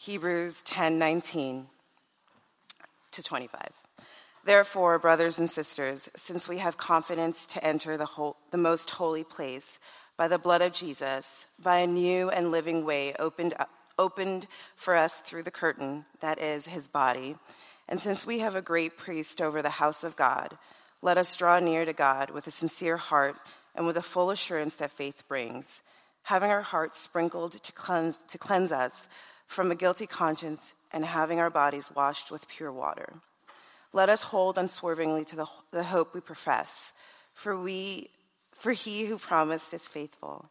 [0.00, 1.66] Hebrews 10:19
[3.10, 3.60] to 25.
[4.44, 9.24] Therefore, brothers and sisters, since we have confidence to enter the, whole, the most holy
[9.24, 9.80] place
[10.16, 13.54] by the blood of Jesus, by a new and living way opened,
[13.98, 17.36] opened for us through the curtain, that is, his body,
[17.88, 20.56] and since we have a great priest over the house of God,
[21.02, 23.36] let us draw near to God with a sincere heart
[23.74, 25.82] and with a full assurance that faith brings,
[26.22, 29.08] having our hearts sprinkled to cleanse, to cleanse us
[29.48, 33.14] from a guilty conscience and having our bodies washed with pure water.
[33.92, 36.92] Let us hold unswervingly to the, the hope we profess,
[37.32, 38.10] for, we,
[38.52, 40.50] for he who promised is faithful.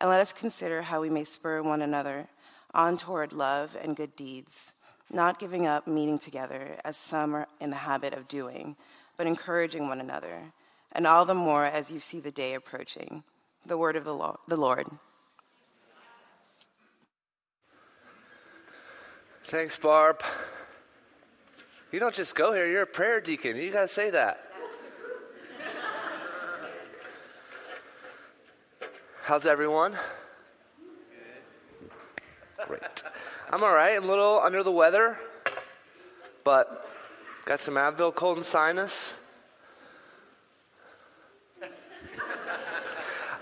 [0.00, 2.28] And let us consider how we may spur one another
[2.72, 4.72] on toward love and good deeds,
[5.10, 8.76] not giving up meeting together as some are in the habit of doing,
[9.16, 10.52] but encouraging one another,
[10.92, 13.24] and all the more as you see the day approaching.
[13.64, 14.14] The word of the
[14.56, 14.86] Lord.
[19.48, 20.24] Thanks, Barb.
[21.92, 23.56] You don't just go here, you're a prayer deacon.
[23.56, 24.42] You got to say that.
[29.22, 29.96] How's everyone?
[32.66, 32.80] Great.
[33.52, 33.96] I'm all right.
[33.96, 35.16] I'm a little under the weather,
[36.42, 36.90] but
[37.44, 39.14] got some Advil, cold and sinus.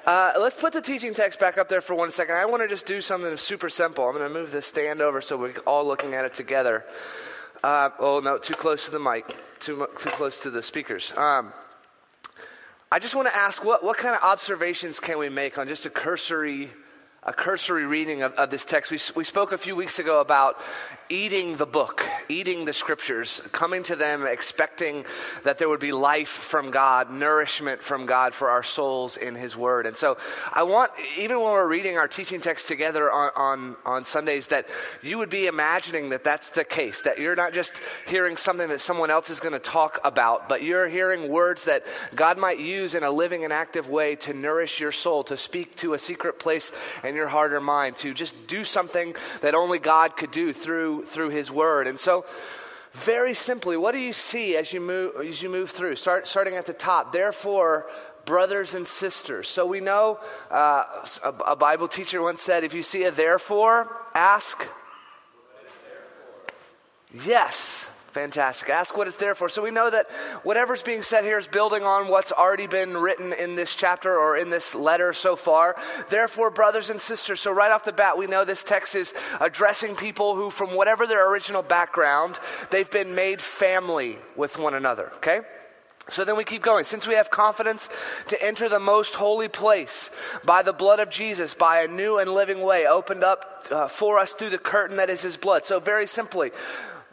[0.06, 2.34] Uh, let's put the teaching text back up there for one second.
[2.34, 4.06] I want to just do something super simple.
[4.06, 6.84] I'm going to move the stand over so we're all looking at it together.
[7.62, 11.10] Uh, oh, no, too close to the mic, too, too close to the speakers.
[11.16, 11.54] Um,
[12.92, 15.86] I just want to ask what, what kind of observations can we make on just
[15.86, 16.70] a cursory
[17.26, 18.90] a cursory reading of, of, this text.
[18.90, 20.60] We, we spoke a few weeks ago about
[21.08, 25.04] eating the book, eating the scriptures, coming to them expecting
[25.42, 29.56] that there would be life from God, nourishment from God for our souls in His
[29.56, 29.86] Word.
[29.86, 30.18] And so
[30.52, 34.66] I want, even when we're reading our teaching text together on, on, on Sundays, that
[35.02, 37.72] you would be imagining that that's the case, that you're not just
[38.06, 41.84] hearing something that someone else is going to talk about, but you're hearing words that
[42.14, 45.76] God might use in a living and active way to nourish your soul, to speak
[45.76, 46.70] to a secret place
[47.02, 50.52] and in your heart or mind to just do something that only God could do
[50.52, 51.86] through, through His Word.
[51.86, 52.24] And so,
[52.92, 55.96] very simply, what do you see as you move, as you move through?
[55.96, 57.12] Start, starting at the top.
[57.12, 57.86] Therefore,
[58.24, 59.48] brothers and sisters.
[59.48, 60.18] So we know
[60.50, 64.66] uh, a, a Bible teacher once said, if you see a therefore, ask.
[67.24, 67.86] Yes.
[68.14, 68.68] Fantastic.
[68.68, 69.48] Ask what it's there for.
[69.48, 70.08] So we know that
[70.44, 74.36] whatever's being said here is building on what's already been written in this chapter or
[74.36, 75.74] in this letter so far.
[76.10, 79.96] Therefore, brothers and sisters, so right off the bat, we know this text is addressing
[79.96, 82.38] people who, from whatever their original background,
[82.70, 85.40] they've been made family with one another, okay?
[86.08, 86.84] So then we keep going.
[86.84, 87.88] Since we have confidence
[88.28, 90.08] to enter the most holy place
[90.44, 94.20] by the blood of Jesus, by a new and living way opened up uh, for
[94.20, 95.64] us through the curtain that is his blood.
[95.64, 96.52] So, very simply,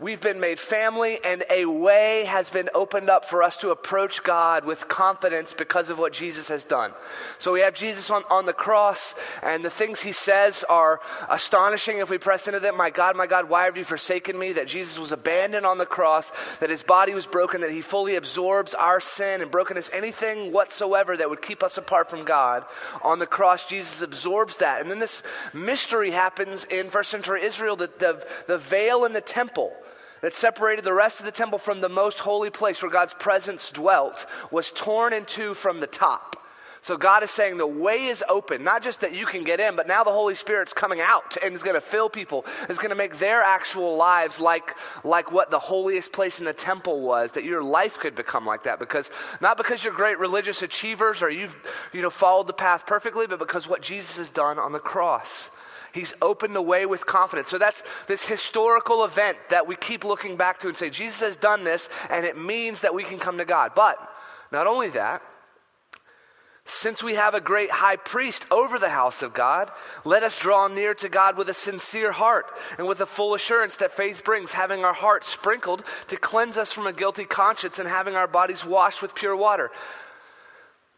[0.01, 4.23] We've been made family, and a way has been opened up for us to approach
[4.23, 6.93] God with confidence because of what Jesus has done.
[7.37, 9.13] So we have Jesus on, on the cross,
[9.43, 12.77] and the things he says are astonishing if we press into them.
[12.77, 14.53] My God, my God, why have you forsaken me?
[14.53, 18.15] That Jesus was abandoned on the cross, that his body was broken, that he fully
[18.15, 22.65] absorbs our sin and brokenness, anything whatsoever that would keep us apart from God.
[23.03, 24.81] On the cross, Jesus absorbs that.
[24.81, 25.21] And then this
[25.53, 29.71] mystery happens in first century Israel that the, the veil in the temple
[30.21, 33.71] that separated the rest of the temple from the most holy place where God's presence
[33.71, 36.37] dwelt was torn in two from the top.
[36.83, 39.75] So God is saying the way is open, not just that you can get in,
[39.75, 42.89] but now the Holy Spirit's coming out and is going to fill people, is going
[42.89, 47.33] to make their actual lives like, like what the holiest place in the temple was,
[47.33, 48.79] that your life could become like that.
[48.79, 49.11] Because
[49.41, 51.55] not because you're great religious achievers or you've
[51.93, 55.51] you know, followed the path perfectly, but because what Jesus has done on the cross.
[55.93, 57.49] He's opened the way with confidence.
[57.49, 61.35] So that's this historical event that we keep looking back to and say, Jesus has
[61.35, 63.71] done this, and it means that we can come to God.
[63.75, 63.97] But
[64.51, 65.21] not only that,
[66.65, 69.71] since we have a great high priest over the house of God,
[70.05, 72.45] let us draw near to God with a sincere heart
[72.77, 76.71] and with a full assurance that faith brings, having our hearts sprinkled to cleanse us
[76.71, 79.71] from a guilty conscience and having our bodies washed with pure water.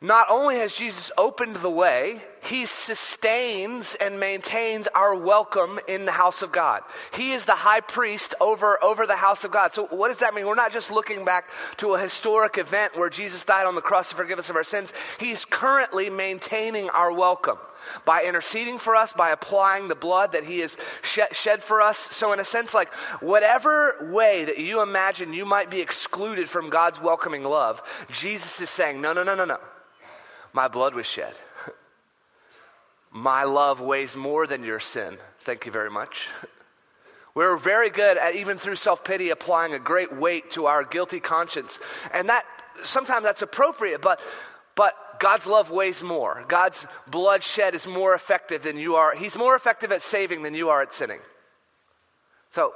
[0.03, 6.11] Not only has Jesus opened the way, he sustains and maintains our welcome in the
[6.11, 6.81] house of God.
[7.13, 9.71] He is the high priest over, over the house of God.
[9.71, 10.45] So, what does that mean?
[10.45, 11.47] We're not just looking back
[11.77, 14.65] to a historic event where Jesus died on the cross to forgive us of our
[14.65, 14.91] sins.
[15.21, 17.57] He's currently maintaining our welcome
[18.03, 21.97] by interceding for us, by applying the blood that He has shed, shed for us.
[21.97, 26.69] So, in a sense, like whatever way that you imagine you might be excluded from
[26.69, 29.59] God's welcoming love, Jesus is saying, no, no, no, no, no.
[30.53, 31.33] My blood was shed.
[33.11, 35.17] My love weighs more than your sin.
[35.41, 36.29] Thank you very much.
[37.35, 41.19] We're very good at, even through self pity, applying a great weight to our guilty
[41.19, 41.79] conscience.
[42.13, 42.45] And that
[42.83, 44.19] sometimes that's appropriate, but,
[44.75, 46.43] but God's love weighs more.
[46.47, 49.15] God's blood shed is more effective than you are.
[49.15, 51.19] He's more effective at saving than you are at sinning.
[52.51, 52.73] So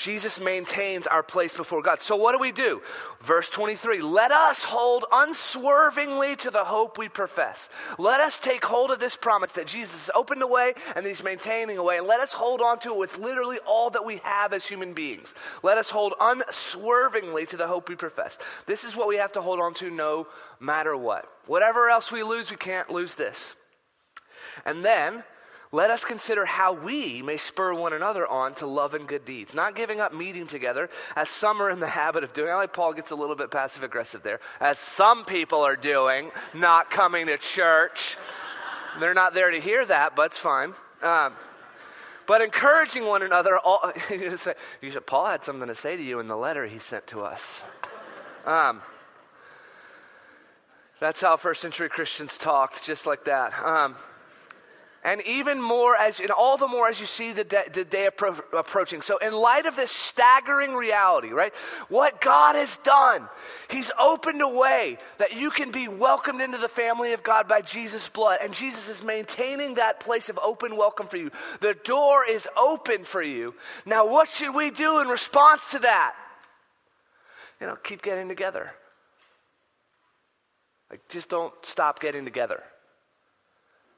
[0.00, 2.00] Jesus maintains our place before God.
[2.00, 2.80] So, what do we do?
[3.20, 7.68] Verse 23 Let us hold unswervingly to the hope we profess.
[7.98, 11.22] Let us take hold of this promise that Jesus has opened a way and He's
[11.22, 14.16] maintaining a way, and let us hold on to it with literally all that we
[14.24, 15.34] have as human beings.
[15.62, 18.38] Let us hold unswervingly to the hope we profess.
[18.64, 21.30] This is what we have to hold on to no matter what.
[21.46, 23.54] Whatever else we lose, we can't lose this.
[24.64, 25.24] And then,
[25.72, 29.54] let us consider how we may spur one another on to love and good deeds,
[29.54, 32.50] not giving up meeting together, as some are in the habit of doing.
[32.50, 36.30] I like Paul gets a little bit passive aggressive there, as some people are doing,
[36.54, 38.16] not coming to church.
[38.98, 40.74] They're not there to hear that, but it's fine.
[41.02, 41.34] Um,
[42.26, 43.56] but encouraging one another.
[43.56, 46.66] All, you, say, you should, Paul had something to say to you in the letter
[46.66, 47.62] he sent to us.
[48.44, 48.82] Um,
[50.98, 53.54] that's how first century Christians talked, just like that.
[53.64, 53.94] Um,
[55.02, 58.08] and even more as and all the more as you see the day, the day
[58.10, 59.00] appro- approaching.
[59.00, 61.54] So in light of this staggering reality right
[61.88, 63.28] what god has done
[63.68, 67.60] he's opened a way that you can be welcomed into the family of god by
[67.62, 68.38] jesus blood.
[68.42, 71.30] And jesus is maintaining that place of open welcome for you.
[71.60, 73.54] The door is open for you.
[73.86, 76.14] Now what should we do in response to that?
[77.60, 78.70] You know keep getting together.
[80.90, 82.62] Like just don't stop getting together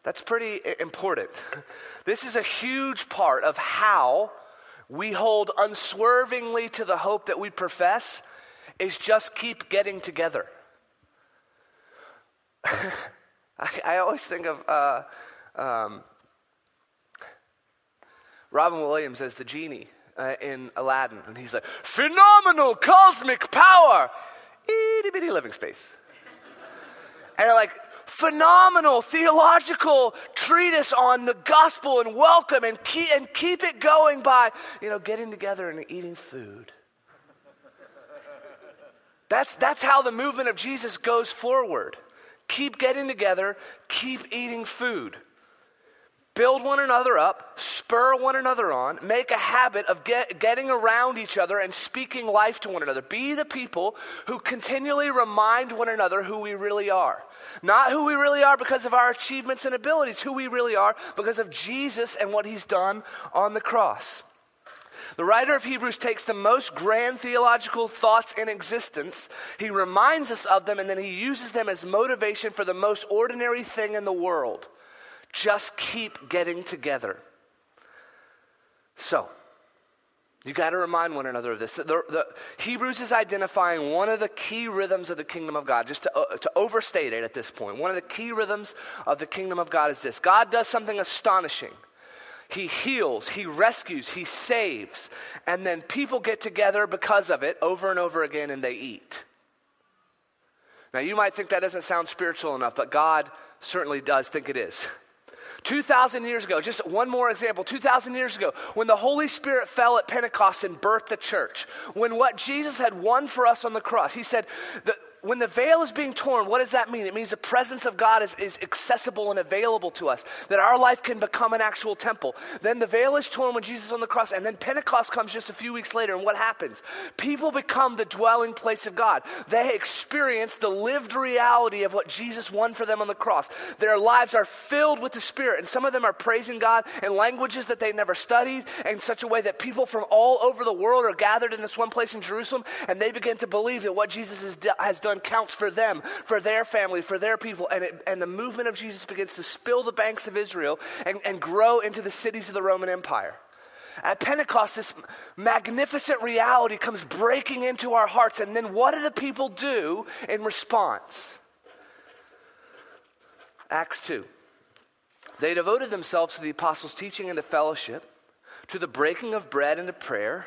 [0.03, 1.31] that's pretty important.
[2.05, 4.33] This is a huge part of how
[4.89, 8.23] we hold unswervingly to the hope that we profess
[8.81, 10.47] is just keep getting together.
[12.65, 12.91] I,
[13.85, 15.03] I, always think of uh,
[15.55, 16.03] um,
[18.51, 24.11] Robin Williams as the genie uh, in Aladdin, and he's like, phenomenal cosmic power,
[24.67, 25.93] itty bitty living space.
[27.39, 27.71] and they're like,
[28.13, 34.51] phenomenal theological treatise on the gospel and welcome and keep, and keep it going by,
[34.83, 36.71] you know, getting together and eating food.
[39.31, 41.97] That's, that's how the movement of Jesus goes forward.
[42.49, 43.57] Keep getting together,
[43.89, 45.17] keep eating food.
[46.35, 51.19] Build one another up, spur one another on, make a habit of get, getting around
[51.19, 53.03] each other and speaking life to one another.
[53.03, 53.97] Be the people
[54.27, 57.23] who continually remind one another who we really are.
[57.63, 60.97] Not who we really are because of our achievements and abilities, who we really are
[61.17, 63.03] because of Jesus and what he's done
[63.35, 64.23] on the cross.
[65.19, 70.47] The writer of Hebrews takes the most grand theological thoughts in existence, he reminds us
[70.47, 74.07] of them, and then he uses them as motivation for the most ordinary thing in
[74.07, 74.69] the world.
[75.33, 77.19] Just keep getting together.
[78.97, 79.29] So,
[80.45, 81.75] you got to remind one another of this.
[81.75, 82.27] The, the,
[82.59, 86.17] Hebrews is identifying one of the key rhythms of the kingdom of God, just to,
[86.17, 87.79] uh, to overstate it at this point.
[87.79, 88.75] One of the key rhythms
[89.07, 91.71] of the kingdom of God is this God does something astonishing.
[92.49, 95.11] He heals, He rescues, He saves,
[95.47, 99.25] and then people get together because of it over and over again and they eat.
[100.93, 103.31] Now, you might think that doesn't sound spiritual enough, but God
[103.61, 104.89] certainly does think it is.
[105.65, 109.99] 2,000 years ago, just one more example, 2,000 years ago, when the Holy Spirit fell
[109.99, 113.81] at Pentecost and birthed the church, when what Jesus had won for us on the
[113.81, 114.47] cross, he said,
[115.23, 117.07] when the veil is being torn, what does that mean?
[117.07, 120.77] It means the presence of God is, is accessible and available to us, that our
[120.77, 122.35] life can become an actual temple.
[122.61, 125.33] Then the veil is torn when Jesus is on the cross, and then Pentecost comes
[125.33, 126.83] just a few weeks later, and what happens?
[127.17, 129.23] People become the dwelling place of God.
[129.47, 133.49] They experience the lived reality of what Jesus won for them on the cross.
[133.79, 137.15] Their lives are filled with the Spirit, and some of them are praising God in
[137.15, 140.73] languages that they never studied, in such a way that people from all over the
[140.73, 143.95] world are gathered in this one place in Jerusalem, and they begin to believe that
[143.95, 147.69] what Jesus has done counts for them, for their family, for their people.
[147.71, 151.19] And, it, and the movement of Jesus begins to spill the banks of Israel and,
[151.25, 153.35] and grow into the cities of the Roman Empire.
[154.03, 154.95] At Pentecost, this
[155.37, 158.41] magnificent reality comes breaking into our hearts.
[158.41, 161.35] And then what do the people do in response?
[163.71, 164.25] Acts 2.
[165.41, 168.05] They devoted themselves to the apostles' teaching and to fellowship,
[168.69, 170.47] to the breaking of bread and to prayer.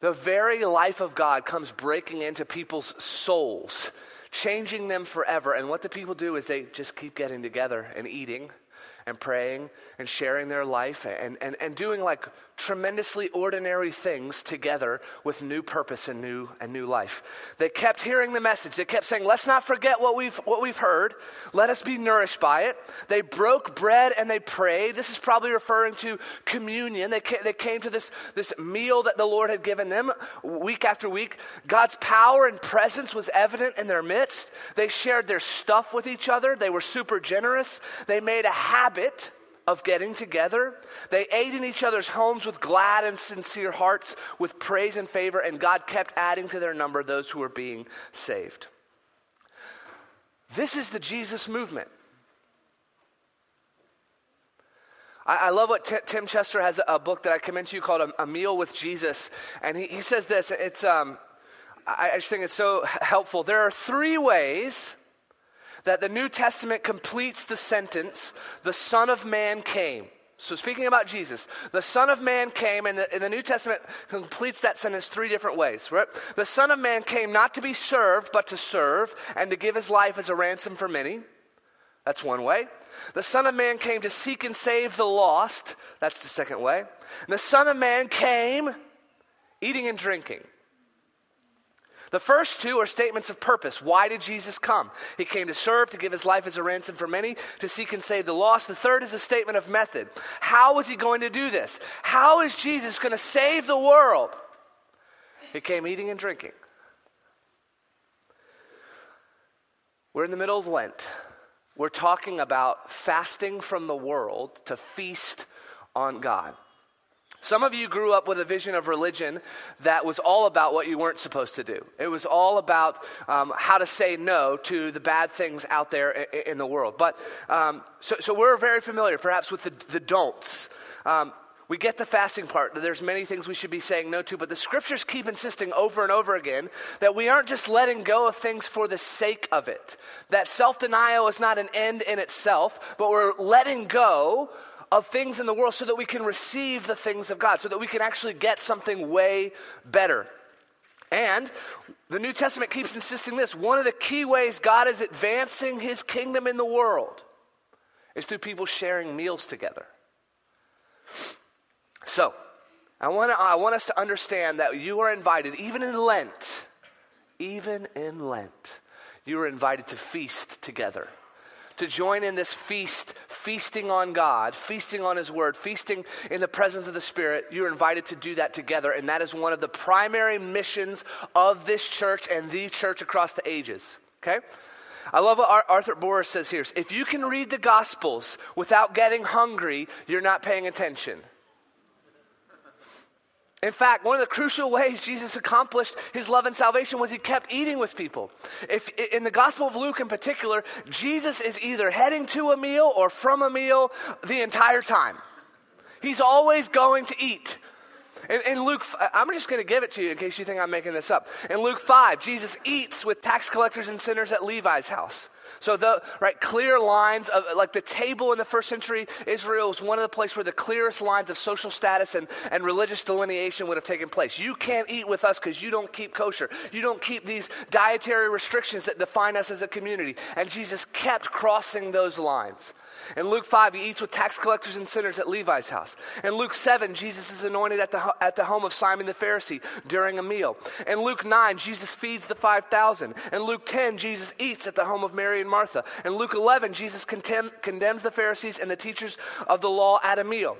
[0.00, 3.90] The very life of God comes breaking into people's souls,
[4.30, 5.52] changing them forever.
[5.54, 8.50] And what the people do is they just keep getting together and eating
[9.06, 15.00] and praying and sharing their life and, and, and doing like tremendously ordinary things together
[15.24, 17.22] with new purpose and new, and new life.
[17.58, 18.76] They kept hearing the message.
[18.76, 21.14] They kept saying, let's not forget what we've, what we've heard.
[21.52, 22.76] Let us be nourished by it.
[23.08, 24.94] They broke bread and they prayed.
[24.94, 27.10] This is probably referring to communion.
[27.10, 30.12] They came, they came to this, this meal that the Lord had given them
[30.44, 31.38] week after week.
[31.66, 34.50] God's power and presence was evident in their midst.
[34.76, 36.54] They shared their stuff with each other.
[36.54, 37.80] They were super generous.
[38.06, 39.32] They made a habit
[39.68, 40.74] of getting together.
[41.10, 45.40] They ate in each other's homes with glad and sincere hearts, with praise and favor,
[45.40, 48.66] and God kept adding to their number those who were being saved.
[50.54, 51.88] This is the Jesus movement.
[55.26, 58.22] I, love what Tim Chester has a, book that I commend to you called A,
[58.22, 59.28] a Meal with Jesus.
[59.60, 61.18] And he, he says this it's, um,
[61.86, 63.42] I, I just think it's so helpful.
[63.42, 64.94] There are three ways
[65.88, 70.06] that the New Testament completes the sentence, the Son of Man came.
[70.40, 73.82] So, speaking about Jesus, the Son of Man came, and the, and the, New Testament
[74.08, 75.90] completes that sentence three different ways.
[75.90, 76.06] Right?
[76.36, 79.74] The Son of Man came not to be served, but to serve, and to give
[79.74, 81.20] his life as a ransom for many.
[82.04, 82.68] That's one way.
[83.14, 85.74] The Son of Man came to seek and save the lost.
[86.00, 86.78] That's the second way.
[86.78, 88.74] And the Son of Man came
[89.60, 90.40] eating and drinking.
[92.10, 93.82] The first two are statements of purpose.
[93.82, 94.90] Why did Jesus come?
[95.16, 97.92] He came to serve, to give his life as a ransom for many, to seek
[97.92, 98.68] and save the lost.
[98.68, 100.08] The third is a statement of method.
[100.40, 101.78] How is he going to do this?
[102.02, 104.30] How is Jesus going to save the world?
[105.52, 106.52] He came eating and drinking.
[110.14, 111.06] We're in the middle of Lent.
[111.76, 115.46] We're talking about fasting from the world to feast
[115.94, 116.54] on God.
[117.40, 119.40] Some of you grew up with a vision of religion
[119.80, 121.84] that was all about what you weren't supposed to do.
[121.98, 126.10] It was all about um, how to say no to the bad things out there
[126.10, 126.96] in, the world.
[126.98, 127.16] But
[127.48, 130.68] um, so, so, we're very familiar, perhaps, with the, the don'ts.
[131.06, 131.32] Um,
[131.68, 134.48] we get the fasting part, there's many things we should be saying no to, but
[134.48, 138.36] the scriptures keep insisting over and over again that we aren't just letting go of
[138.36, 139.98] things for the sake of it.
[140.30, 144.48] That self denial is not an end in itself, but we're letting go
[144.90, 147.68] of things in the world so that we can receive the things of God, so
[147.68, 149.52] that we can actually get something way
[149.84, 150.26] better.
[151.10, 151.50] And
[152.10, 156.02] the New Testament keeps insisting this one of the key ways God is advancing his
[156.02, 157.22] kingdom in the world
[158.14, 159.86] is through people sharing meals together.
[162.06, 162.34] So,
[163.00, 166.64] I want, to, I want us to understand that you are invited, even in Lent,
[167.38, 168.80] even in Lent,
[169.24, 171.08] you are invited to feast together
[171.78, 176.48] to join in this feast, feasting on God, feasting on His Word, feasting in the
[176.48, 178.92] presence of the Spirit, you're invited to do that together.
[178.92, 181.04] And that is one of the primary missions
[181.34, 183.98] of this church and the church across the ages.
[184.22, 184.38] Okay?
[185.12, 186.64] I love what Arthur Bohr says here.
[186.76, 191.20] If you can read the Gospels without getting hungry, you're not paying attention.
[193.62, 197.18] In fact, one of the crucial ways Jesus accomplished his love and salvation was he
[197.18, 198.30] kept eating with people.
[198.68, 202.92] If, in the Gospel of Luke in particular, Jesus is either heading to a meal
[202.96, 203.90] or from a meal
[204.24, 205.16] the entire time.
[206.00, 207.58] He's always going to eat.
[208.30, 210.60] In, in Luke, I'm just going to give it to you in case you think
[210.60, 211.26] I'm making this up.
[211.50, 215.28] In Luke 5, Jesus eats with tax collectors and sinners at Levi's house.
[215.60, 219.80] So the right clear lines of like the table in the first century Israel was
[219.80, 223.66] one of the places where the clearest lines of social status and, and religious delineation
[223.68, 224.38] would have taken place.
[224.38, 226.50] You can't eat with us because you don't keep kosher.
[226.72, 230.16] You don't keep these dietary restrictions that define us as a community.
[230.36, 232.72] And Jesus kept crossing those lines.
[233.16, 235.96] In Luke 5, he eats with tax collectors and sinners at Levi's house.
[236.24, 239.60] In Luke 7, Jesus is anointed at the, at the home of Simon the Pharisee
[239.86, 240.56] during a meal.
[240.86, 243.14] In Luke 9, Jesus feeds the 5,000.
[243.32, 245.84] In Luke 10, Jesus eats at the home of Mary and Martha.
[246.04, 250.18] In Luke 11, Jesus condemn, condemns the Pharisees and the teachers of the law at
[250.18, 250.56] a meal.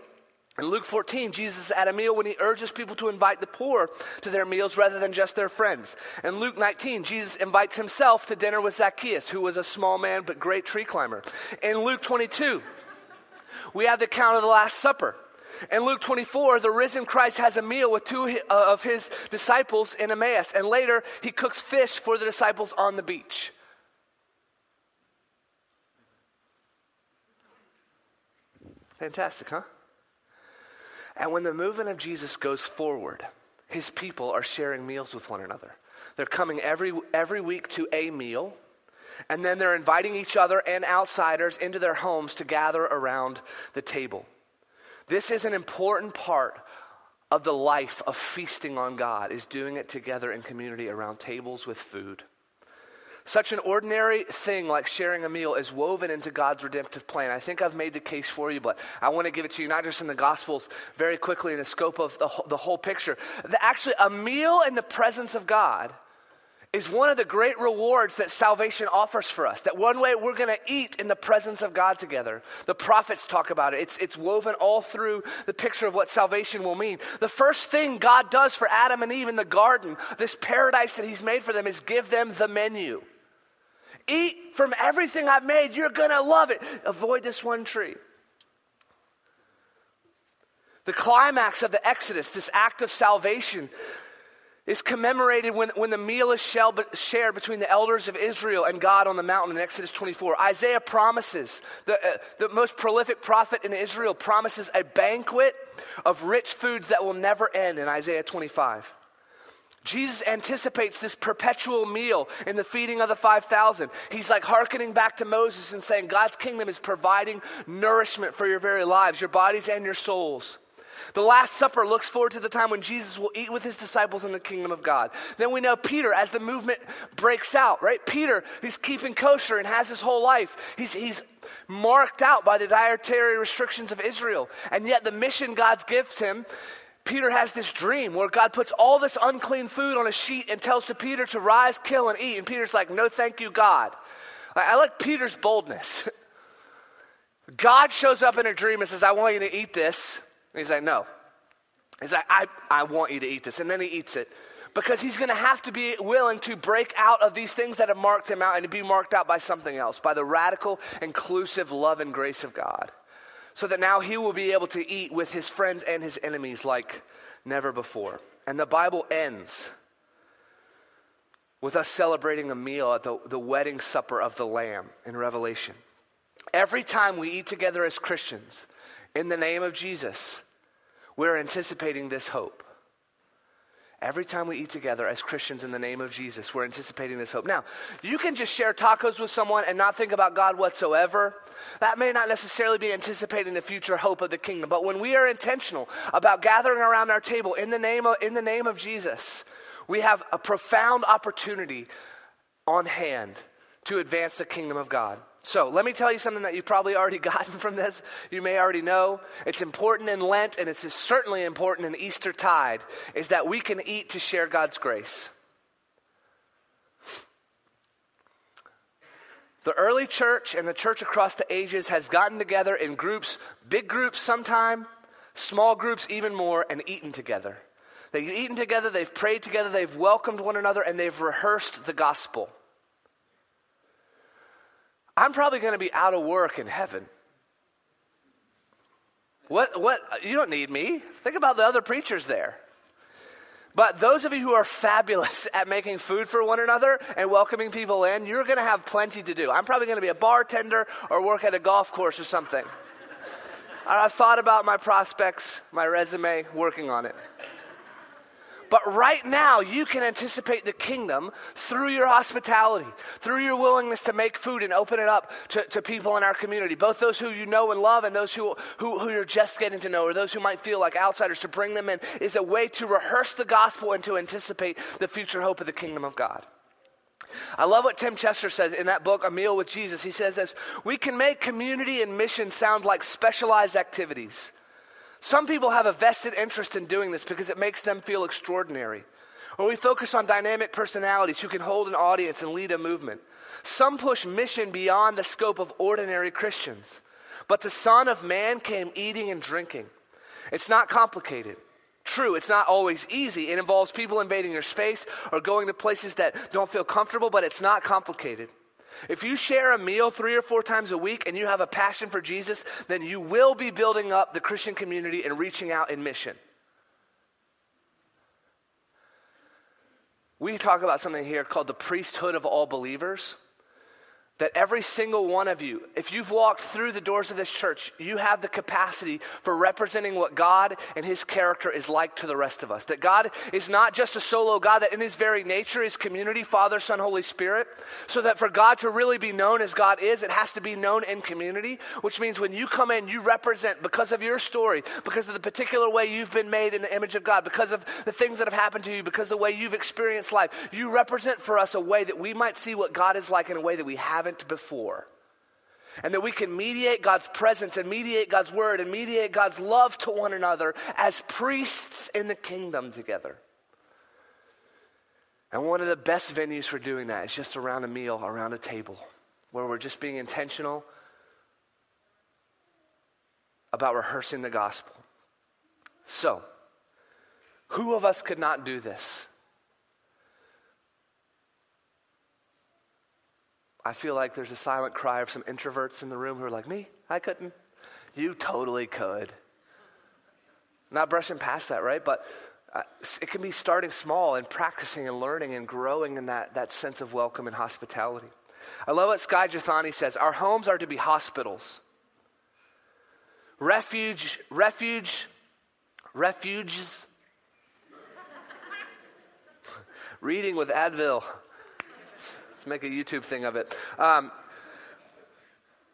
[0.59, 3.47] In Luke 14, Jesus is at a meal when he urges people to invite the
[3.47, 3.88] poor
[4.23, 5.95] to their meals rather than just their friends.
[6.25, 10.23] In Luke 19, Jesus invites himself to dinner with Zacchaeus, who was a small man
[10.27, 11.23] but great tree climber.
[11.62, 12.61] In Luke 22,
[13.73, 15.15] we have the account of the Last Supper.
[15.71, 19.95] In Luke 24, the risen Christ has a meal with two uh, of his disciples
[19.95, 23.53] in Emmaus, and later he cooks fish for the disciples on the beach.
[28.99, 29.62] Fantastic, huh?
[31.18, 33.26] And when the movement of Jesus goes forward,
[33.66, 35.75] his people are sharing meals with one another.
[36.16, 38.54] They're coming every, every week to a meal,
[39.28, 43.40] and then they're inviting each other and outsiders into their homes to gather around
[43.75, 44.26] the table.
[45.08, 46.60] This is an important part
[47.30, 51.66] of the life of feasting on God is doing it together in community around tables
[51.66, 52.22] with food.
[53.28, 57.30] Such an ordinary thing like sharing a meal is woven into God's redemptive plan.
[57.30, 59.62] I think I've made the case for you, but I want to give it to
[59.62, 62.78] you not just in the Gospels, very quickly in the scope of the, the whole
[62.78, 63.18] picture.
[63.47, 65.92] The, actually, a meal in the presence of God
[66.73, 69.61] is one of the great rewards that salvation offers for us.
[69.61, 72.42] That one way we're going to eat in the presence of God together.
[72.64, 73.80] The prophets talk about it.
[73.80, 76.97] It's, it's woven all through the picture of what salvation will mean.
[77.20, 81.04] The first thing God does for Adam and Eve in the garden, this paradise that
[81.04, 83.02] He's made for them, is give them the menu.
[84.09, 85.75] Eat from everything I've made.
[85.75, 86.61] You're going to love it.
[86.85, 87.95] Avoid this one tree.
[90.85, 93.69] The climax of the Exodus, this act of salvation,
[94.67, 99.07] is commemorated when, when the meal is shared between the elders of Israel and God
[99.07, 100.41] on the mountain in Exodus 24.
[100.41, 105.55] Isaiah promises, the, uh, the most prolific prophet in Israel promises a banquet
[106.05, 108.87] of rich foods that will never end in Isaiah 25.
[109.88, 113.88] Jesus anticipates this perpetual meal in the feeding of the 5,000.
[114.12, 118.61] He's like hearkening back to Moses and saying, God's kingdom is providing nourishment for your
[118.61, 120.59] very lives, your bodies and your souls.
[121.14, 124.25] The Last Supper looks forward to the time when Jesus will eat with his disciples
[124.25, 125.11] in the kingdom of God.
[125.38, 126.80] Then we know Peter, as the movement
[127.16, 128.04] breaks out, right?
[128.04, 130.54] Peter, he's keeping kosher and has his whole life.
[130.76, 131.23] He's, he's
[131.66, 134.50] marked out by the dietary restrictions of Israel.
[134.71, 136.45] And yet, the mission God gives him
[137.05, 140.61] Peter has this dream where God puts all this unclean food on a sheet and
[140.61, 142.37] tells to Peter to rise, kill, and eat.
[142.37, 143.93] And Peter's like, No, thank you, God.
[144.55, 146.09] I like Peter's boldness.
[147.57, 150.21] God shows up in a dream and says, I want you to eat this.
[150.52, 151.07] And he's like, no.
[152.00, 153.61] He's like, I, I want you to eat this.
[153.61, 154.28] And then he eats it
[154.75, 157.88] because he's going to have to be willing to break out of these things that
[157.88, 160.78] have marked him out and to be marked out by something else, by the radical,
[161.00, 162.93] inclusive love and grace of God.
[163.59, 166.65] So that now he will be able to eat with his friends and his enemies
[166.65, 167.03] like
[167.45, 168.21] never before.
[168.47, 169.73] And the Bible ends
[171.61, 175.75] with us celebrating a meal at the, the wedding supper of the Lamb in Revelation.
[176.55, 178.64] Every time we eat together as Christians,
[179.16, 180.40] in the name of Jesus,
[181.16, 182.62] we're anticipating this hope.
[184.00, 187.32] Every time we eat together as Christians in the name of Jesus, we're anticipating this
[187.32, 187.46] hope.
[187.46, 187.64] Now,
[188.00, 191.34] you can just share tacos with someone and not think about God whatsoever.
[191.80, 195.16] That may not necessarily be anticipating the future hope of the kingdom, but when we
[195.16, 198.78] are intentional about gathering around our table in the name of, in the name of
[198.78, 199.44] Jesus,
[199.88, 201.88] we have a profound opportunity
[202.68, 203.34] on hand
[203.87, 205.18] to advance the kingdom of God.
[205.48, 208.02] So, let me tell you something that you've probably already gotten from this.
[208.30, 209.20] You may already know.
[209.46, 212.82] It's important in Lent, and it's certainly important in Easter tide,
[213.14, 215.30] is that we can eat to share God's grace.
[219.64, 223.88] The early church and the church across the ages has gotten together in groups, big
[223.88, 224.84] groups sometime,
[225.34, 227.56] small groups even more, and eaten together.
[228.12, 232.50] They've eaten together, they've prayed together, they've welcomed one another, and they've rehearsed the gospel.
[235.18, 237.04] I'm probably going to be out of work in heaven.
[239.48, 241.02] What, what, you don't need me.
[241.24, 242.57] Think about the other preachers there.
[243.74, 247.72] But those of you who are fabulous at making food for one another and welcoming
[247.72, 249.50] people in, you're going to have plenty to do.
[249.50, 252.64] I'm probably going to be a bartender or work at a golf course or something.
[253.88, 257.16] I've thought about my prospects, my resume, working on it.
[258.70, 262.88] But right now, you can anticipate the kingdom through your hospitality,
[263.20, 266.35] through your willingness to make food and open it up to, to people in our
[266.35, 269.59] community, both those who you know and love and those who, who, who you're just
[269.59, 272.37] getting to know, or those who might feel like outsiders, to bring them in is
[272.37, 276.04] a way to rehearse the gospel and to anticipate the future hope of the kingdom
[276.04, 276.44] of God.
[277.57, 280.02] I love what Tim Chester says in that book, A Meal with Jesus.
[280.02, 280.54] He says this
[280.85, 284.50] We can make community and mission sound like specialized activities.
[285.20, 289.04] Some people have a vested interest in doing this because it makes them feel extraordinary.
[289.59, 293.20] Or we focus on dynamic personalities who can hold an audience and lead a movement.
[293.64, 297.00] Some push mission beyond the scope of ordinary Christians.
[297.48, 299.87] But the Son of Man came eating and drinking.
[300.52, 301.57] It's not complicated.
[302.04, 303.50] True, it's not always easy.
[303.50, 307.44] It involves people invading your space or going to places that don't feel comfortable, but
[307.44, 308.48] it's not complicated.
[309.08, 311.66] If you share a meal three or four times a week and you have a
[311.66, 315.90] passion for Jesus, then you will be building up the Christian community and reaching out
[315.90, 316.37] in mission.
[320.38, 323.34] We talk about something here called the priesthood of all believers.
[324.38, 327.92] That every single one of you, if you've walked through the doors of this church,
[327.98, 332.37] you have the capacity for representing what God and His character is like to the
[332.37, 332.85] rest of us.
[332.85, 336.44] That God is not just a solo God, that in His very nature is community,
[336.44, 337.66] Father, Son, Holy Spirit.
[338.07, 340.77] So that for God to really be known as God is, it has to be
[340.77, 344.85] known in community, which means when you come in, you represent because of your story,
[345.05, 347.85] because of the particular way you've been made in the image of God, because of
[348.05, 350.51] the things that have happened to you, because of the way you've experienced life.
[350.70, 353.57] You represent for us a way that we might see what God is like in
[353.57, 355.07] a way that we haven't haven't before.
[356.03, 359.99] And that we can mediate God's presence and mediate God's word and mediate God's love
[359.99, 363.37] to one another as priests in the kingdom together.
[365.51, 368.53] And one of the best venues for doing that is just around a meal, around
[368.53, 368.99] a table,
[369.51, 370.85] where we're just being intentional
[373.73, 374.95] about rehearsing the gospel.
[376.07, 376.43] So,
[377.69, 379.27] who of us could not do this?
[383.88, 386.51] I feel like there's a silent cry of some introverts in the room who are
[386.51, 386.88] like, Me?
[387.09, 387.55] I couldn't.
[388.14, 389.33] You totally could.
[390.90, 392.05] Not brushing past that, right?
[392.05, 392.22] But
[392.74, 392.83] uh,
[393.22, 397.01] it can be starting small and practicing and learning and growing in that, that sense
[397.01, 398.29] of welcome and hospitality.
[398.87, 401.81] I love what Skye Jethani says Our homes are to be hospitals.
[403.59, 405.29] Refuge, refuge,
[406.12, 407.07] refuges.
[410.20, 411.22] Reading with Advil
[412.68, 413.74] make a YouTube thing of it.
[413.98, 414.31] Um,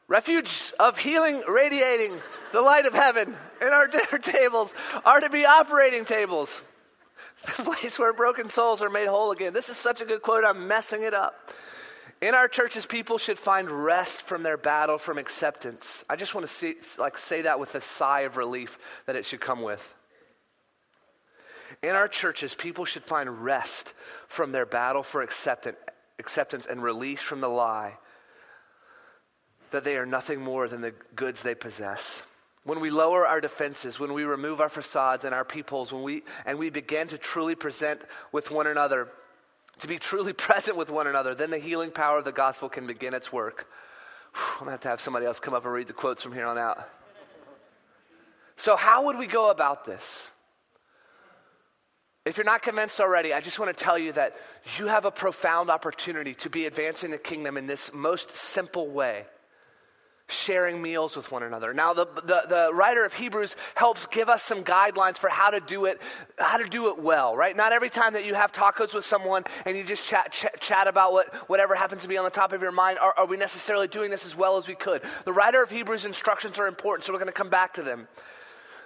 [0.08, 2.20] refuge of healing, radiating
[2.52, 6.62] the light of heaven in our dinner tables are to be operating tables.
[7.56, 9.52] The place where broken souls are made whole again.
[9.52, 11.52] This is such a good quote, I'm messing it up.
[12.20, 16.04] In our churches, people should find rest from their battle from acceptance.
[16.08, 19.26] I just want to see, like, say that with a sigh of relief that it
[19.26, 19.82] should come with.
[21.82, 23.92] In our churches, people should find rest
[24.28, 25.76] from their battle for acceptance,
[26.18, 27.98] acceptance and release from the lie
[29.70, 32.22] that they are nothing more than the goods they possess.
[32.62, 36.22] When we lower our defenses, when we remove our facades and our peepholes, when we,
[36.46, 38.00] and we begin to truly present
[38.32, 39.08] with one another,
[39.80, 42.86] to be truly present with one another, then the healing power of the gospel can
[42.86, 43.66] begin its work.
[44.60, 46.46] I'm to have to have somebody else come up and read the quotes from here
[46.46, 46.88] on out.
[48.56, 50.30] So, how would we go about this?
[52.24, 54.34] If you're not convinced already, I just want to tell you that
[54.78, 59.26] you have a profound opportunity to be advancing the kingdom in this most simple way
[60.26, 61.74] sharing meals with one another.
[61.74, 65.60] Now, the, the, the, writer of Hebrews helps give us some guidelines for how to
[65.60, 66.00] do it,
[66.38, 67.54] how to do it well, right?
[67.54, 70.88] Not every time that you have tacos with someone and you just chat, chat, chat
[70.88, 73.36] about what, whatever happens to be on the top of your mind, are, are we
[73.36, 75.02] necessarily doing this as well as we could?
[75.26, 78.08] The writer of Hebrews instructions are important, so we're going to come back to them.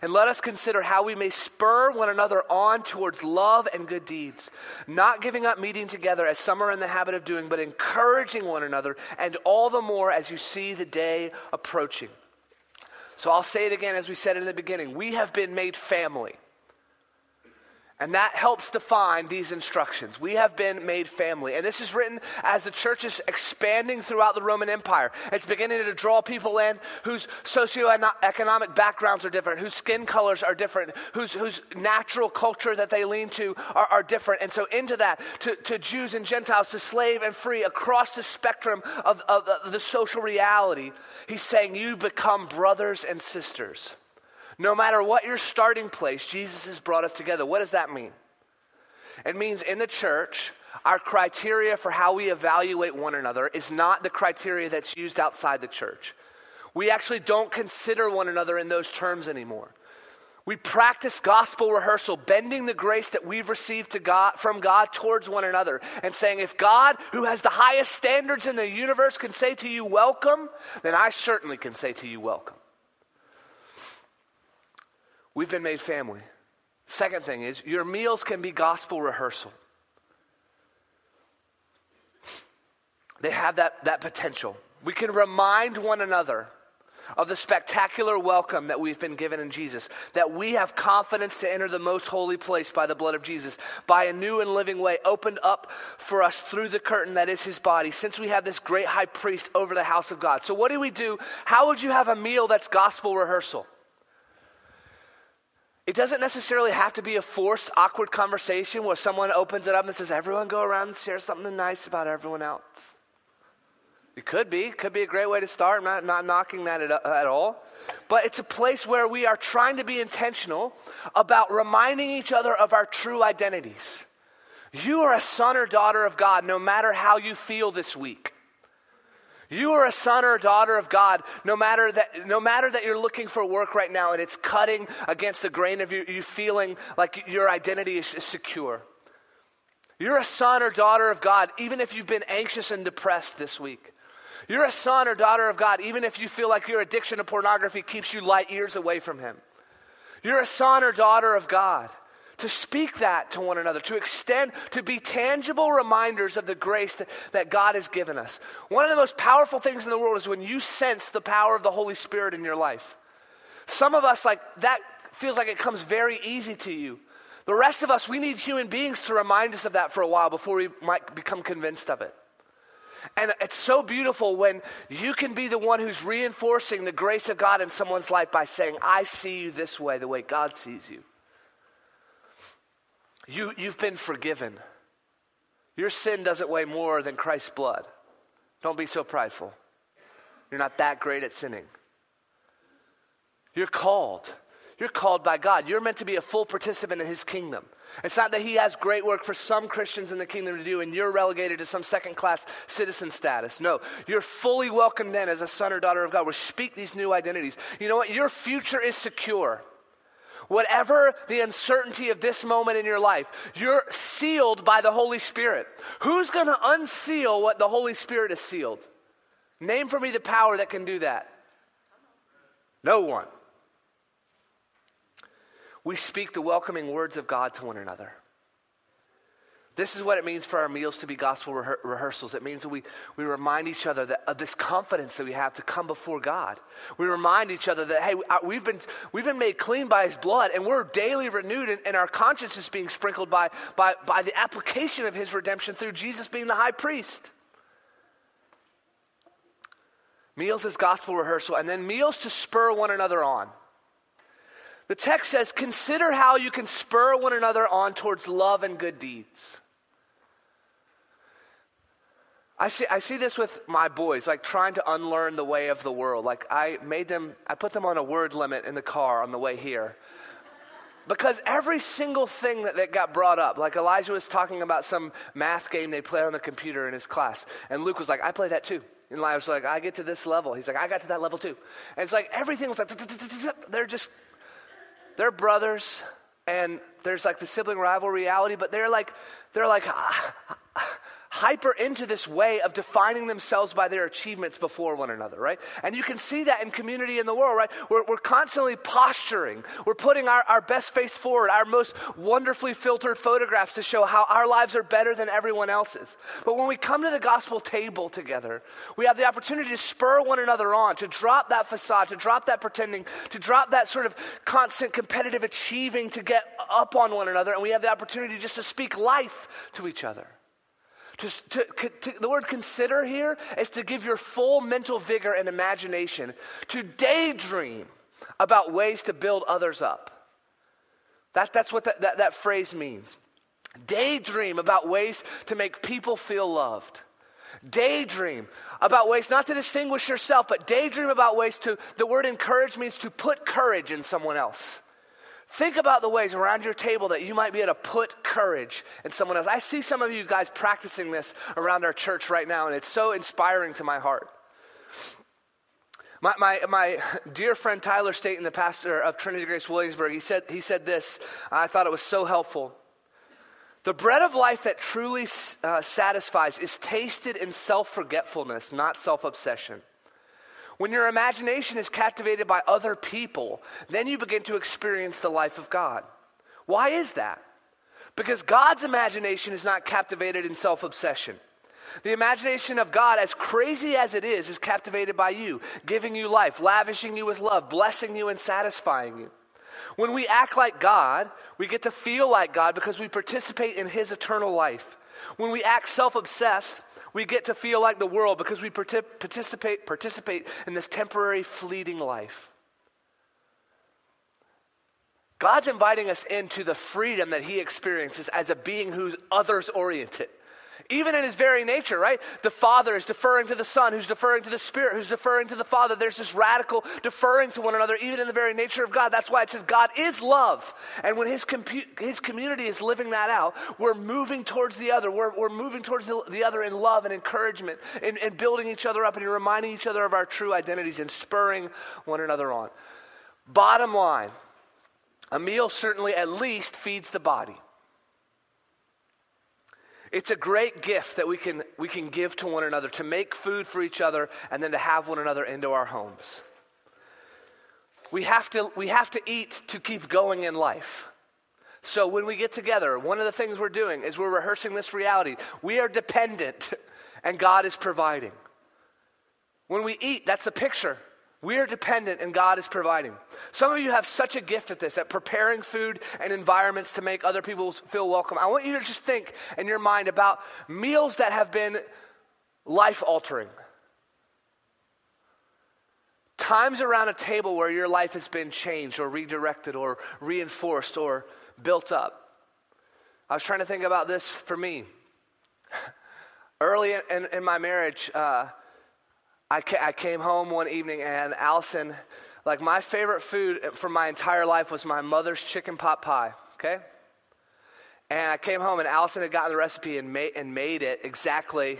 [0.00, 4.04] And let us consider how we may spur one another on towards love and good
[4.04, 4.50] deeds,
[4.86, 8.44] not giving up meeting together as some are in the habit of doing, but encouraging
[8.44, 12.08] one another, and all the more as you see the day approaching.
[13.16, 15.76] So I'll say it again as we said in the beginning we have been made
[15.76, 16.34] family.
[18.02, 20.20] And that helps define these instructions.
[20.20, 21.54] We have been made family.
[21.54, 25.12] And this is written as the church is expanding throughout the Roman Empire.
[25.30, 30.56] It's beginning to draw people in whose socioeconomic backgrounds are different, whose skin colors are
[30.56, 34.42] different, whose, whose natural culture that they lean to are, are different.
[34.42, 38.24] And so, into that, to, to Jews and Gentiles, to slave and free, across the
[38.24, 40.90] spectrum of, of the, the social reality,
[41.28, 43.94] he's saying, You become brothers and sisters.
[44.58, 47.46] No matter what your starting place, Jesus has brought us together.
[47.46, 48.12] What does that mean?
[49.24, 50.52] It means in the church,
[50.84, 55.60] our criteria for how we evaluate one another is not the criteria that's used outside
[55.60, 56.14] the church.
[56.74, 59.74] We actually don't consider one another in those terms anymore.
[60.44, 65.28] We practice gospel rehearsal, bending the grace that we've received to God, from God towards
[65.28, 69.32] one another, and saying, if God, who has the highest standards in the universe, can
[69.32, 70.48] say to you, welcome,
[70.82, 72.56] then I certainly can say to you, welcome.
[75.34, 76.20] We've been made family.
[76.86, 79.52] Second thing is, your meals can be gospel rehearsal.
[83.20, 84.56] They have that, that potential.
[84.84, 86.48] We can remind one another
[87.16, 91.52] of the spectacular welcome that we've been given in Jesus, that we have confidence to
[91.52, 94.78] enter the most holy place by the blood of Jesus, by a new and living
[94.78, 98.44] way opened up for us through the curtain that is his body, since we have
[98.44, 100.42] this great high priest over the house of God.
[100.42, 101.18] So, what do we do?
[101.44, 103.66] How would you have a meal that's gospel rehearsal?
[105.86, 109.86] It doesn't necessarily have to be a forced, awkward conversation where someone opens it up
[109.86, 112.62] and says, Everyone go around and share something nice about everyone else.
[114.14, 114.70] It could be.
[114.70, 115.78] Could be a great way to start.
[115.78, 117.64] I'm not, not knocking that at, at all.
[118.08, 120.72] But it's a place where we are trying to be intentional
[121.16, 124.04] about reminding each other of our true identities.
[124.72, 128.32] You are a son or daughter of God no matter how you feel this week.
[129.52, 132.84] You are a son or a daughter of God no matter that, no matter that
[132.84, 136.22] you're looking for work right now and it's cutting against the grain of you, you
[136.22, 138.82] feeling like your identity is secure.
[139.98, 143.60] You're a son or daughter of God even if you've been anxious and depressed this
[143.60, 143.92] week.
[144.48, 147.24] You're a son or daughter of God, even if you feel like your addiction to
[147.24, 149.36] pornography keeps you light years away from Him.
[150.22, 151.90] You're a son or daughter of God.
[152.42, 156.96] To speak that to one another, to extend, to be tangible reminders of the grace
[156.96, 158.40] that, that God has given us.
[158.68, 161.54] One of the most powerful things in the world is when you sense the power
[161.54, 162.96] of the Holy Spirit in your life.
[163.68, 164.80] Some of us, like, that
[165.12, 166.98] feels like it comes very easy to you.
[167.46, 170.08] The rest of us, we need human beings to remind us of that for a
[170.08, 172.12] while before we might become convinced of it.
[173.16, 177.36] And it's so beautiful when you can be the one who's reinforcing the grace of
[177.36, 180.90] God in someone's life by saying, I see you this way, the way God sees
[180.90, 181.04] you.
[183.26, 184.58] You you've been forgiven.
[185.76, 187.84] Your sin doesn't weigh more than Christ's blood.
[188.62, 189.52] Don't be so prideful.
[190.50, 191.64] You're not that great at sinning.
[193.54, 194.28] You're called.
[194.78, 195.68] You're called by God.
[195.68, 197.64] You're meant to be a full participant in His kingdom.
[198.02, 200.80] It's not that He has great work for some Christians in the kingdom to do
[200.80, 203.60] and you're relegated to some second class citizen status.
[203.60, 206.26] No, you're fully welcomed in as a son or daughter of God.
[206.26, 207.56] We speak these new identities.
[207.80, 208.10] You know what?
[208.10, 209.62] Your future is secure.
[210.48, 215.66] Whatever the uncertainty of this moment in your life, you're sealed by the Holy Spirit.
[216.00, 218.80] Who's going to unseal what the Holy Spirit has sealed?
[219.60, 221.28] Name for me the power that can do that.
[222.84, 223.26] No one
[225.84, 228.12] we speak the welcoming words of God to one another.
[229.74, 232.34] This is what it means for our meals to be gospel rehe- rehearsals.
[232.34, 232.82] It means that we,
[233.16, 236.60] we remind each other that, of this confidence that we have to come before God.
[236.98, 238.80] We remind each other that, hey, we've been,
[239.12, 242.58] we've been made clean by His blood and we're daily renewed and, and our conscience
[242.58, 246.54] is being sprinkled by, by, by the application of His redemption through Jesus being the
[246.54, 247.30] high priest.
[250.36, 253.48] Meals is gospel rehearsal and then meals to spur one another on.
[254.88, 258.98] The text says, Consider how you can spur one another on towards love and good
[258.98, 259.61] deeds.
[262.62, 265.82] I see, I see this with my boys, like trying to unlearn the way of
[265.82, 266.24] the world.
[266.24, 269.32] Like I made them, I put them on a word limit in the car on
[269.32, 269.96] the way here.
[271.08, 275.10] Because every single thing that, that got brought up, like Elijah was talking about some
[275.34, 278.30] math game they play on the computer in his class, and Luke was like, I
[278.30, 278.80] play that too.
[279.10, 280.54] And Elijah was like, I get to this level.
[280.54, 281.56] He's like, I got to that level too.
[281.96, 282.92] And it's like everything was like,
[283.72, 284.08] they're just
[285.16, 285.98] they're brothers,
[286.46, 289.12] and there's like the sibling rival reality, but they're like,
[289.52, 289.84] they're like,
[291.32, 295.58] hyper into this way of defining themselves by their achievements before one another, right?
[295.82, 297.70] And you can see that in community in the world, right?
[297.88, 299.64] We're, we're constantly posturing.
[299.86, 304.26] We're putting our, our best face forward, our most wonderfully filtered photographs to show how
[304.28, 306.18] our lives are better than everyone else's.
[306.44, 308.62] But when we come to the gospel table together,
[308.98, 312.44] we have the opportunity to spur one another on, to drop that facade, to drop
[312.44, 314.14] that pretending, to drop that sort of
[314.44, 317.54] constant competitive achieving to get up on one another.
[317.54, 320.26] And we have the opportunity just to speak life to each other.
[321.22, 326.34] The word consider here is to give your full mental vigor and imagination
[326.68, 327.86] to daydream
[328.40, 330.10] about ways to build others up.
[331.34, 333.16] That, that's what that, that, that phrase means.
[333.86, 337.00] Daydream about ways to make people feel loved.
[337.68, 338.48] Daydream
[338.80, 342.98] about ways not to distinguish yourself, but daydream about ways to, the word encourage means
[342.98, 344.80] to put courage in someone else.
[345.52, 348.84] Think about the ways around your table that you might be able to put courage
[349.04, 349.46] in someone else.
[349.46, 352.88] I see some of you guys practicing this around our church right now, and it's
[352.88, 354.28] so inspiring to my heart.
[356.22, 357.02] My, my, my
[357.34, 361.20] dear friend Tyler Staton, the pastor of Trinity Grace Williamsburg, he said, he said this.
[361.50, 362.72] I thought it was so helpful.
[363.84, 365.26] The bread of life that truly
[365.62, 369.82] uh, satisfies is tasted in self forgetfulness, not self obsession.
[370.82, 375.56] When your imagination is captivated by other people, then you begin to experience the life
[375.56, 376.02] of God.
[376.66, 377.40] Why is that?
[378.16, 381.36] Because God's imagination is not captivated in self obsession.
[382.02, 386.26] The imagination of God, as crazy as it is, is captivated by you, giving you
[386.26, 389.30] life, lavishing you with love, blessing you, and satisfying you.
[389.94, 393.86] When we act like God, we get to feel like God because we participate in
[393.86, 394.96] His eternal life.
[395.36, 396.80] When we act self obsessed,
[397.12, 401.98] we get to feel like the world because we participate, participate in this temporary, fleeting
[401.98, 402.48] life.
[405.38, 410.28] God's inviting us into the freedom that He experiences as a being who's others oriented.
[410.92, 412.20] Even in his very nature, right?
[412.42, 415.54] The Father is deferring to the Son, who's deferring to the Spirit, who's deferring to
[415.54, 415.96] the Father.
[415.96, 419.08] There's this radical deferring to one another, even in the very nature of God.
[419.08, 420.74] That's why it says God is love.
[421.02, 425.10] And when his, compu- his community is living that out, we're moving towards the other.
[425.10, 428.84] We're, we're moving towards the, the other in love and encouragement and, and building each
[428.84, 431.70] other up and reminding each other of our true identities and spurring
[432.04, 432.68] one another on.
[433.48, 434.30] Bottom line
[435.32, 437.56] a meal certainly at least feeds the body.
[440.12, 443.34] It's a great gift that we can, we can give to one another, to make
[443.34, 446.42] food for each other, and then to have one another into our homes.
[448.10, 451.08] We have to, we have to eat to keep going in life.
[451.82, 454.92] So when we get together, one of the things we're doing is we're rehearsing this
[454.92, 455.36] reality.
[455.62, 456.70] We are dependent,
[457.24, 458.32] and God is providing.
[459.66, 460.98] When we eat, that's a picture.
[461.42, 463.14] We are dependent and God is providing.
[463.50, 467.02] Some of you have such a gift at this, at preparing food and environments to
[467.02, 468.38] make other people feel welcome.
[468.38, 471.78] I want you to just think in your mind about meals that have been
[472.64, 473.48] life altering.
[476.38, 481.26] Times around a table where your life has been changed or redirected or reinforced or
[481.60, 482.30] built up.
[483.28, 484.84] I was trying to think about this for me.
[486.60, 488.46] Early in, in, in my marriage, uh,
[489.52, 491.94] I, ca- I came home one evening and Allison,
[492.46, 496.82] like my favorite food for my entire life was my mother's chicken pot pie, okay?
[498.08, 501.00] And I came home and Allison had gotten the recipe and made, and made it
[501.04, 501.78] exactly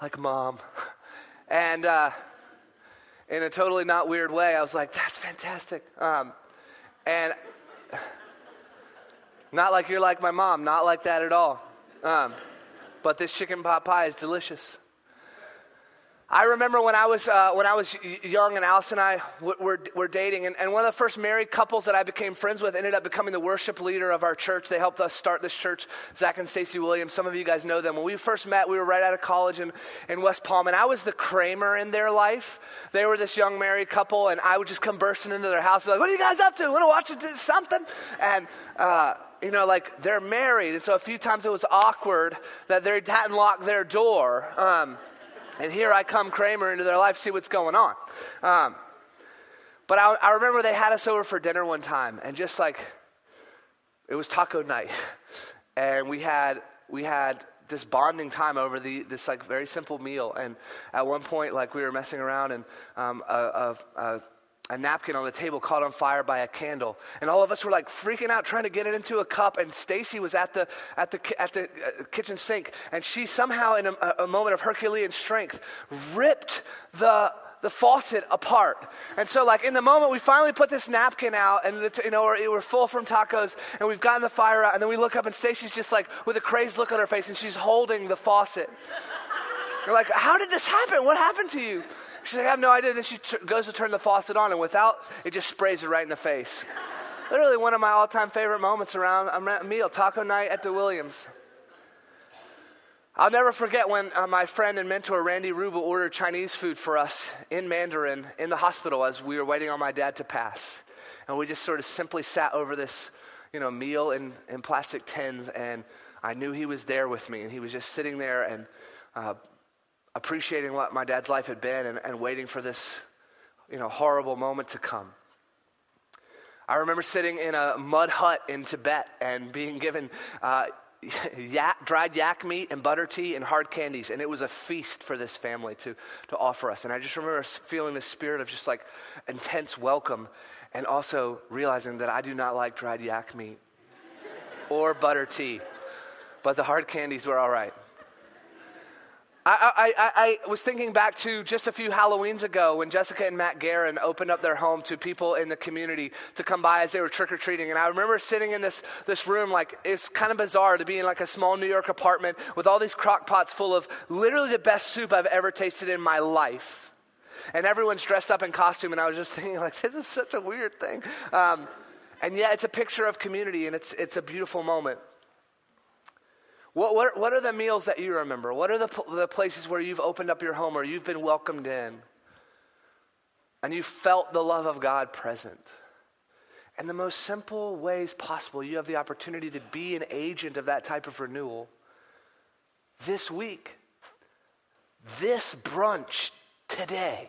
[0.00, 0.60] like mom.
[1.48, 2.10] and uh,
[3.28, 5.84] in a totally not weird way, I was like, that's fantastic.
[5.98, 6.32] Um,
[7.04, 7.34] and
[9.52, 11.62] not like you're like my mom, not like that at all.
[12.02, 12.32] Um,
[13.02, 14.78] but this chicken pot pie is delicious.
[16.32, 19.56] I remember when I was, uh, when I was young and Alice and I w-
[19.58, 22.62] were, were dating, and, and one of the first married couples that I became friends
[22.62, 24.68] with ended up becoming the worship leader of our church.
[24.68, 27.12] They helped us start this church, Zach and Stacy Williams.
[27.14, 27.96] Some of you guys know them.
[27.96, 29.72] When we first met, we were right out of college in,
[30.08, 32.60] in West Palm, and I was the Kramer in their life.
[32.92, 35.82] They were this young married couple, and I would just come bursting into their house,
[35.82, 36.70] be like, What are you guys up to?
[36.70, 37.84] Want to watch something?
[38.20, 42.36] And, uh, you know, like they're married, and so a few times it was awkward
[42.68, 44.52] that they hadn't locked their door.
[44.56, 44.96] Um,
[45.60, 47.94] and here I come, Kramer, into their life, see what's going on.
[48.42, 48.74] Um,
[49.86, 52.78] but I, I remember they had us over for dinner one time, and just like
[54.08, 54.90] it was taco night,
[55.76, 60.32] and we had we had this bonding time over the, this like very simple meal.
[60.32, 60.56] And
[60.92, 62.64] at one point, like we were messing around, and
[62.96, 64.20] um, a, a, a
[64.70, 66.96] a napkin on the table caught on fire by a candle.
[67.20, 69.58] And all of us were like freaking out trying to get it into a cup.
[69.58, 72.72] And Stacy was at the, at the, at the uh, kitchen sink.
[72.92, 75.60] And she somehow, in a, a moment of Herculean strength,
[76.14, 76.62] ripped
[76.94, 78.88] the, the faucet apart.
[79.16, 82.12] And so, like, in the moment, we finally put this napkin out, and, the, you
[82.12, 84.96] know, we're, we're, full from tacos, and we've gotten the fire out, and then we
[84.96, 87.56] look up, and Stacy's just like with a crazed look on her face, and she's
[87.56, 88.70] holding the faucet.
[89.84, 91.04] You're like, how did this happen?
[91.04, 91.82] What happened to you?
[92.24, 92.92] She's like, I have no idea.
[92.92, 96.02] Then she goes to turn the faucet on, and without, it just sprays her right
[96.02, 96.64] in the face.
[97.30, 100.72] Literally one of my all time favorite moments around a meal, taco night at the
[100.72, 101.28] Williams.
[103.16, 106.96] I'll never forget when uh, my friend and mentor Randy Rubel ordered Chinese food for
[106.96, 110.80] us in Mandarin in the hospital as we were waiting on my dad to pass.
[111.28, 113.10] And we just sort of simply sat over this,
[113.52, 115.84] you know, meal in, in plastic tins, and
[116.22, 118.66] I knew he was there with me, and he was just sitting there and
[119.14, 119.34] uh,
[120.14, 122.94] appreciating what my dad's life had been and, and waiting for this,
[123.70, 125.10] you know, horrible moment to come.
[126.68, 130.08] I remember sitting in a mud hut in Tibet and being given
[130.40, 130.66] uh,
[131.38, 135.02] yak, dried yak meat and butter tea and hard candies, and it was a feast
[135.02, 135.96] for this family to,
[136.28, 136.84] to offer us.
[136.84, 138.82] And I just remember feeling the spirit of just like
[139.28, 140.28] intense welcome
[140.72, 143.58] and also realizing that I do not like dried yak meat
[144.68, 145.60] or butter tea,
[146.42, 147.74] but the hard candies were all right.
[149.46, 153.38] I, I, I, was thinking back to just a few Halloweens ago when Jessica and
[153.38, 156.92] Matt Guerin opened up their home to people in the community to come by as
[156.92, 157.70] they were trick or treating.
[157.70, 160.98] And I remember sitting in this, this room, like, it's kind of bizarre to be
[160.98, 164.50] in like a small New York apartment with all these crock pots full of literally
[164.50, 166.92] the best soup I've ever tasted in my life.
[167.54, 170.34] And everyone's dressed up in costume, and I was just thinking, like, this is such
[170.34, 171.02] a weird thing.
[171.32, 171.66] Um,
[172.20, 174.98] and yet, it's a picture of community, and it's, it's a beautiful moment.
[176.72, 178.52] What, what, what are the meals that you remember?
[178.54, 181.66] What are the, the places where you've opened up your home or you've been welcomed
[181.66, 181.98] in
[183.62, 185.72] and you felt the love of God present?
[186.78, 190.66] In the most simple ways possible, you have the opportunity to be an agent of
[190.66, 191.68] that type of renewal
[193.04, 193.72] this week,
[195.20, 196.30] this brunch
[196.68, 197.28] today.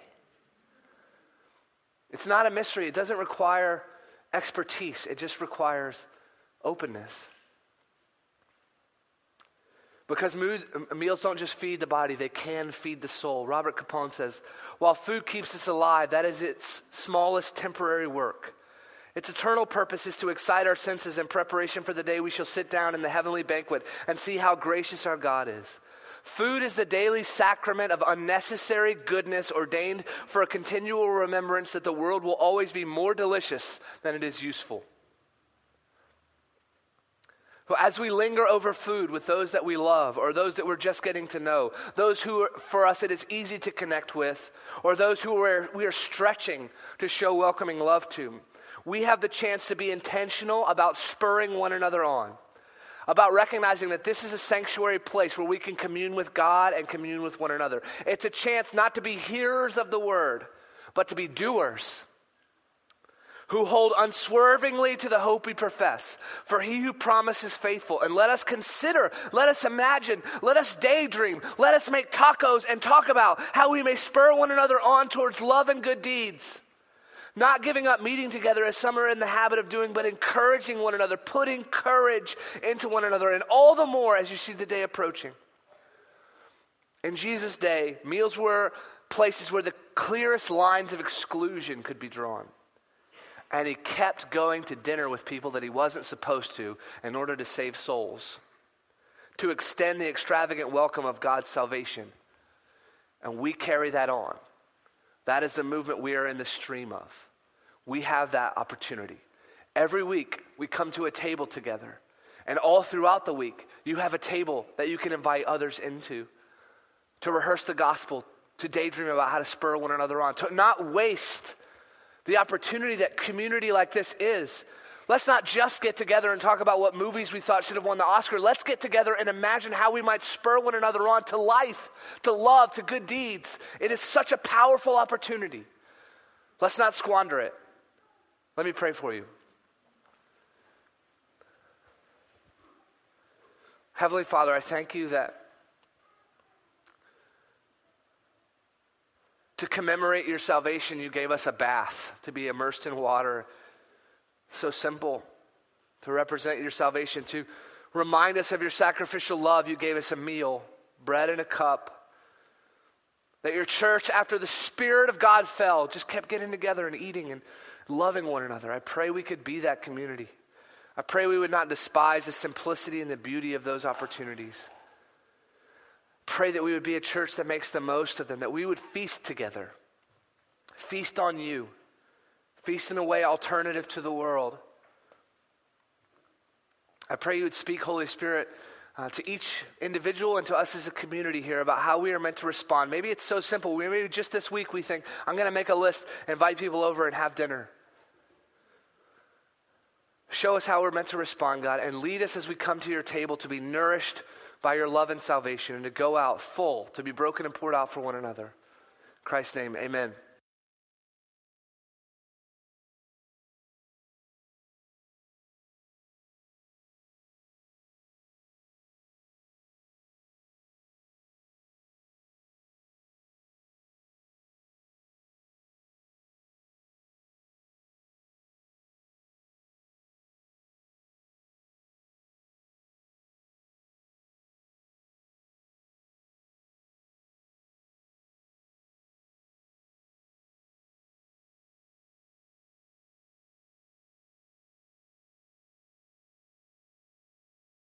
[2.11, 2.87] It's not a mystery.
[2.87, 3.83] It doesn't require
[4.33, 6.05] expertise, it just requires
[6.63, 7.29] openness.
[10.12, 13.47] Because meals don't just feed the body, they can feed the soul.
[13.47, 14.41] Robert Capon says,
[14.78, 18.53] while food keeps us alive, that is its smallest temporary work.
[19.16, 22.45] Its eternal purpose is to excite our senses in preparation for the day we shall
[22.45, 25.80] sit down in the heavenly banquet and see how gracious our God is.
[26.24, 31.93] Food is the daily sacrament of unnecessary goodness ordained for a continual remembrance that the
[31.93, 34.84] world will always be more delicious than it is useful.
[37.80, 41.03] As we linger over food with those that we love, or those that we're just
[41.03, 44.51] getting to know, those who, are, for us, it is easy to connect with,
[44.84, 48.41] or those who are, we are stretching to show welcoming love to,
[48.84, 52.34] we have the chance to be intentional about spurring one another on
[53.07, 56.88] about recognizing that this is a sanctuary place where we can commune with God and
[56.88, 57.82] commune with one another.
[58.05, 60.45] It's a chance not to be hearers of the word,
[60.93, 62.03] but to be doers
[63.51, 66.17] who hold unswervingly to the hope we profess.
[66.45, 67.99] For he who promises faithful.
[67.99, 72.81] And let us consider, let us imagine, let us daydream, let us make tacos and
[72.81, 76.61] talk about how we may spur one another on towards love and good deeds.
[77.35, 80.79] Not giving up meeting together as some are in the habit of doing, but encouraging
[80.79, 84.65] one another, putting courage into one another, and all the more as you see the
[84.65, 85.31] day approaching.
[87.03, 88.71] In Jesus' day, meals were
[89.09, 92.45] places where the clearest lines of exclusion could be drawn.
[93.51, 97.35] And he kept going to dinner with people that he wasn't supposed to in order
[97.35, 98.39] to save souls,
[99.37, 102.11] to extend the extravagant welcome of God's salvation.
[103.21, 104.35] And we carry that on.
[105.25, 107.09] That is the movement we are in the stream of.
[107.85, 109.17] We have that opportunity.
[109.75, 111.99] Every week, we come to a table together.
[112.47, 116.27] And all throughout the week, you have a table that you can invite others into
[117.21, 118.25] to rehearse the gospel,
[118.57, 121.55] to daydream about how to spur one another on, to not waste
[122.26, 124.63] the opportunity that community like this is
[125.11, 127.97] Let's not just get together and talk about what movies we thought should have won
[127.97, 128.39] the Oscar.
[128.39, 131.89] Let's get together and imagine how we might spur one another on to life,
[132.24, 133.59] to love, to good deeds.
[133.82, 135.65] It is such a powerful opportunity.
[136.61, 137.53] Let's not squander it.
[138.55, 139.26] Let me pray for you.
[143.91, 145.40] Heavenly Father, I thank you that
[149.62, 153.45] to commemorate your salvation, you gave us a bath to be immersed in water
[154.49, 155.22] so simple
[156.01, 157.45] to represent your salvation, to
[157.93, 159.68] remind us of your sacrificial love.
[159.68, 160.64] You gave us a meal,
[161.05, 162.09] bread and a cup.
[163.43, 167.32] That your church, after the Spirit of God fell, just kept getting together and eating
[167.32, 167.43] and
[167.88, 168.72] loving one another.
[168.72, 170.28] I pray we could be that community.
[170.97, 174.72] I pray we would not despise the simplicity and the beauty of those opportunities.
[176.32, 178.65] Pray that we would be a church that makes the most of them, that we
[178.65, 179.71] would feast together,
[180.77, 181.67] feast on you
[182.63, 184.57] feast in a way alternative to the world.
[187.09, 188.47] I pray you would speak, Holy Spirit,
[188.97, 192.19] uh, to each individual and to us as a community here about how we are
[192.19, 192.91] meant to respond.
[192.91, 193.75] Maybe it's so simple.
[193.75, 197.07] Maybe just this week we think, I'm going to make a list, invite people over,
[197.07, 197.69] and have dinner.
[200.29, 202.89] Show us how we're meant to respond, God, and lead us as we come to
[202.89, 204.23] your table to be nourished
[204.62, 207.76] by your love and salvation and to go out full, to be broken and poured
[207.76, 208.45] out for one another.
[208.45, 210.14] In Christ's name, amen.